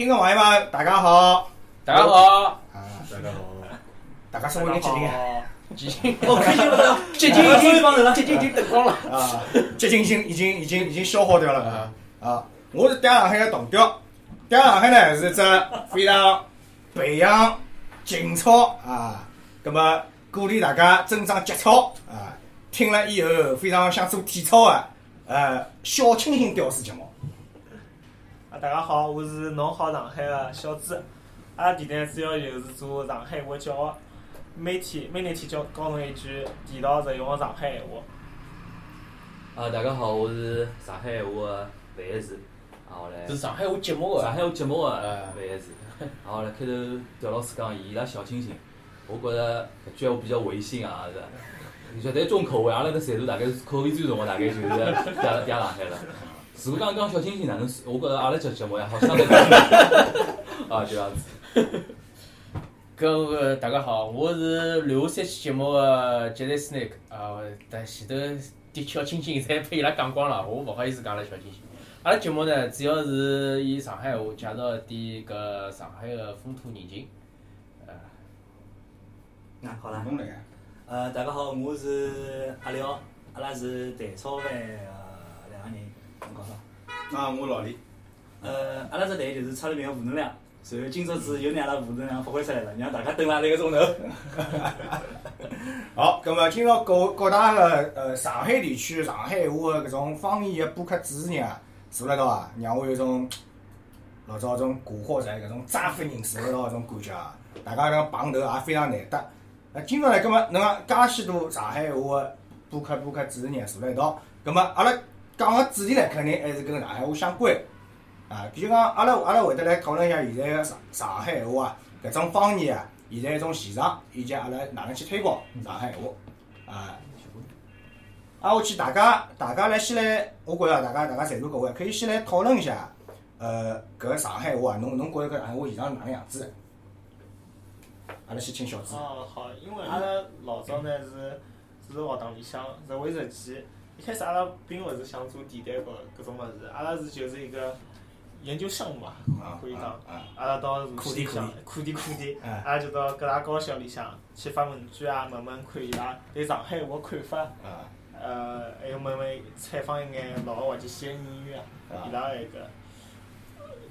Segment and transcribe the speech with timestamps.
[0.00, 1.50] 听众朋友们，大家好，
[1.84, 2.80] 大家好，啊，
[3.10, 3.38] 大家好，
[4.30, 5.12] 大家稍微有点激情啊，
[5.76, 8.96] 激情，哦，开心了，激情已经，激情已经等光了。
[9.12, 9.42] 啊，
[9.76, 12.44] 激情已经已经已经已经消耗掉了啊啊！
[12.72, 14.00] 我是嗲上海的同调，
[14.48, 15.42] 嗲上海呢是一只
[15.92, 16.42] 非常
[16.94, 17.54] 培养
[18.06, 19.28] 情操啊，
[19.62, 22.32] 葛么鼓励大家增长节操啊，
[22.70, 24.84] 听了以后非常想做体操的
[25.26, 27.06] 呃小清新屌丝节目。
[28.60, 30.94] 啊，大家好，我是侬好上海的小朱。
[31.56, 33.94] 阿拉电台主要就是做上海话教学，
[34.54, 39.62] 每天每日天教教侬一句地道实用的上海闲话。
[39.62, 42.38] 啊，大家好，我是上海闲话的范一志，
[42.86, 45.72] 啊，我来是上海话节目的，上海话节目的哎范一志，
[46.26, 46.72] 啊，我来开头
[47.18, 48.54] 刁老师讲伊拉小清新，
[49.06, 51.06] 我觉着搿句闲话比较违心啊，
[51.94, 55.96] 是，绝对重口味，阿拉搿程度大概是口味最重的，大概就是嗲嗲上海了。
[56.62, 59.24] 如果讲讲小清新哪能，我觉着阿拉节节目还好相对
[60.68, 61.84] 啊，就这样子。
[62.98, 68.14] 搿个大家好，我是留下三期节目的 Jedi Snake 啊，但前头
[68.74, 71.62] 点小清新 侪被伊拉讲光了，我勿好意思讲了小清新。
[72.02, 77.08] 阿拉节目呢，主要是以上海话介绍一点搿上海的风土人情。
[77.86, 77.94] 呃，
[79.66, 80.32] 啊，好了，侬来个，
[80.86, 83.00] 呃，大家好，我是阿廖，
[83.32, 84.44] 阿拉是蛋炒饭
[86.34, 86.50] 个人，
[87.10, 87.18] 侬讲啥？
[87.18, 87.78] 啊，我老李。
[88.42, 90.30] 呃，阿拉只队就是出了名个负能量，
[90.70, 93.78] 然后今朝子又拿阿拉负能量发挥出来了，让大家等了一个钟头。
[95.94, 103.28] 好，葛么今朝各各大个呃上海地区上海话的搿种方言的播客主持人啊，坐辣一道啊，让我有种
[104.26, 109.30] 老早种古惑仔搿种渣飞人坐辣一道搿种感觉啊，大家搿样碰头也非常难得。
[109.74, 112.36] 呃，今朝呢，葛么侬讲介许多上海话的
[112.70, 114.90] 播客播客主持人坐辣一道，葛么阿拉
[115.40, 117.56] 讲个主题呢，肯定还是跟上海话相关。
[118.28, 127.00] 啊，比如讲，阿拉阿拉会得来讨论一下现在个上上海话啊，搿种方言啊，现在一种现状，以及阿拉哪能去推广上海话啊。
[128.42, 132.92] 啊，我去大家大家来先来，我觉着大家大家在座各位可以先来讨论一下，
[133.38, 138.14] 呃，搿个上海话啊，侬侬觉着搿上海话现状是哪能样子的？
[138.28, 138.94] 阿拉先请小朱。
[138.94, 140.06] 哦，好，因为阿拉
[140.44, 141.40] 老早呢是
[141.88, 143.64] 是学堂里向是会实践，
[144.00, 147.76] 一开始阿拉并勿是想做电台搿搿种物事，阿拉是就是一个
[148.42, 149.12] 研究项目嘛，
[149.60, 149.82] 可以讲。
[149.82, 157.40] 啊阿拉到苦社区里向地苦地苦地苦地，哎阿拉就到各大高校里向去发问卷啊，问问看伊拉对上海话看法。
[157.40, 157.84] 啊
[158.18, 161.58] 呃，还有问问采访一眼老的滑稽戏的演员
[161.90, 162.58] 啊，啊伊拉埃个。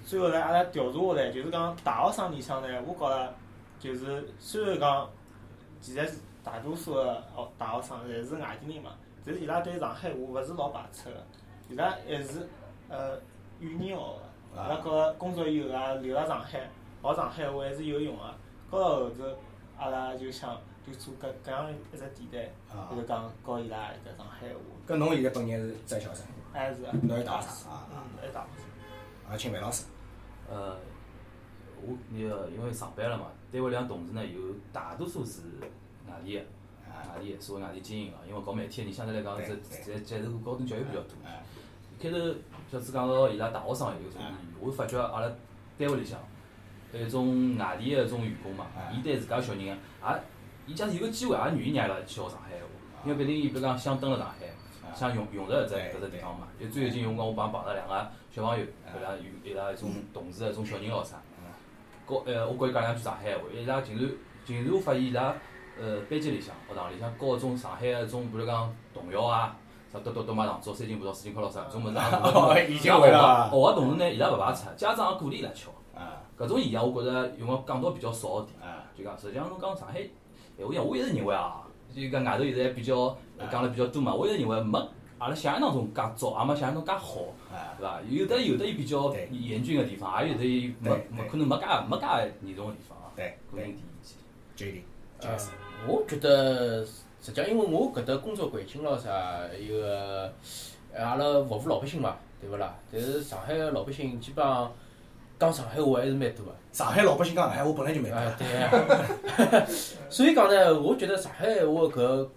[0.04, 3.36] 最后来，阿拉调查下来，就是讲大学生里向呢，我觉着
[3.80, 5.08] 就是虽然讲
[5.80, 8.92] 现在是大多数个学大学生侪是外地人嘛，
[9.30, 11.24] 但是伊拉对上海话勿是老排斥个，
[11.70, 12.50] 伊拉还是
[12.90, 13.16] 呃
[13.60, 14.22] 语言学个，
[14.56, 16.68] 伊拉觉着工作以后啊留辣上海
[17.04, 18.24] 学上海话还是有用个。
[18.72, 19.24] 到了后头，
[19.78, 22.76] 阿拉就想就做搿搿样一只电台。
[22.76, 24.56] 啊就是讲教伊拉搿上海话，
[24.88, 27.86] 搿侬现在本人是在校生，还是侬是大学生啊？
[27.92, 29.32] 嗯，还大学生。
[29.32, 29.86] 啊，请范老师。
[30.50, 30.76] 呃，
[31.84, 35.42] 我那个因为上班了嘛，单位里向同事呢有大多数是
[36.08, 36.44] 外地的，
[37.08, 41.16] 外地的，所谓外地经营个，因为搞媒体的人相对来讲是在接受高等教育比较多。
[41.26, 41.44] 哎。
[42.02, 42.18] 开头
[42.72, 45.28] 小朱讲到伊拉大学生有种语言，我发觉阿拉
[45.78, 46.18] 单位里向
[46.94, 49.78] 有一种外地的一种员工嘛，伊对自家小人也，
[50.66, 52.66] 伊假使有个机会也愿意让伊拉去学上海话，
[53.04, 56.48] 因为毕竟伊比如讲想蹲辣上海，想用用着搿只搿只地方嘛。
[56.58, 61.20] 就最近有辰光我帮碰着两个小朋友，伊拉有伊拉一种同事的一种小人学生，
[62.08, 64.10] 教呃我告伊讲两句上海话，伊拉竟然
[64.46, 65.36] 竟然我发现伊拉
[65.80, 69.56] 呃班级里向学堂里向教一种上海个一种，比如讲童谣啊。
[69.92, 75.72] 啥咚咚咚马上做三斤葡萄四斤可乐啥，搿种物事也已经会了啊学个同时呢，伊拉勿排斥，家长也鼓励伊拉去学。
[76.00, 80.08] 啊搿种现象我觉着用个讲到比较少个点，啊就讲实际上侬讲上海
[80.56, 84.80] 闲话讲，我一直认为啊，就讲外头现在比较呃讲了比较多嘛，我一直认为没
[85.18, 87.22] 阿拉想象当中介糟，也没想象中介好，
[87.52, 88.00] 啊对伐？
[88.08, 92.06] 有的有的伊比较对严峻个地方，也有的伊没没可能没介没介
[92.44, 93.10] 严重个地方啊。
[93.16, 94.18] 对对个人第一意见。
[94.56, 94.84] ，J D，
[95.22, 95.38] 呃，
[95.88, 100.32] 我觉得实际上，因为我搿搭工作环境咯啥，有个
[100.94, 102.74] 呃阿拉服务老百姓嘛，对勿啦？
[102.92, 104.72] 但是上海个老百姓基本上
[105.38, 106.52] 讲上海话还是蛮多个。
[106.72, 109.68] 上海老百姓讲上海话本来就蛮啊多，对呀。
[110.10, 112.28] 所以讲呢，我觉得上海话搿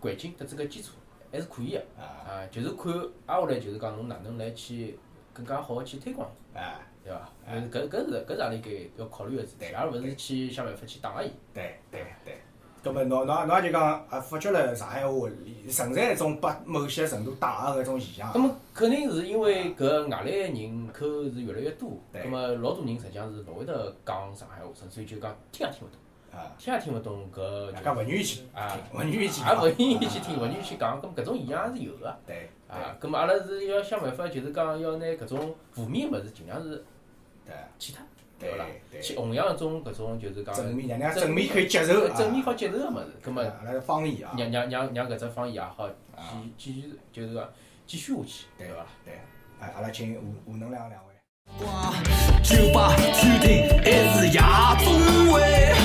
[0.00, 0.92] 环境的这个基础
[1.30, 1.78] 还是可以个。
[1.98, 2.92] 啊啊，就是看
[3.26, 4.98] 挨下来就是讲侬哪能来去
[5.32, 7.30] 更加好个去推广伊，啊，对伐？
[7.72, 11.30] 搿搿搿是搿是阿拉应该要考虑个事体，而勿是去想办法去打压伊。
[11.54, 12.34] 对对对。
[12.80, 15.28] 葛葛末侬侬侬也就讲啊，发觉了上海话
[15.68, 18.38] 存在一种被某些程度打压个一种现象咁。
[18.38, 32.16] 么肯定是因为搿外来个人口是越来越多，对咁么老多人实际上是勿会得讲上海话，甚至于就讲听也听勿懂，啊，听也听勿懂搿大家勿愿意去啊听，勿愿意去也勿愿意去听，勿愿意去讲，咁搿种现象是有个。
[32.24, 36.84] 对啊，咁么阿拉是要想办法，就是讲要拿搿种负面个物事尽量是对
[37.48, 37.56] 对
[38.38, 38.66] 对勿啦？
[38.92, 47.48] 对去弘扬一种搿种就是讲正面让正面可以接受啊正面好接受个物事，咁么阿拉个方言啊，让让让让搿只方言也好啊继继续就是讲
[47.86, 48.86] 继续下去，对对伐？
[49.04, 49.14] 对，
[49.60, 51.14] 哎，阿拉请吴吴能量两位。
[52.42, 54.38] 酒吧注定还是夜
[54.84, 55.77] 总会？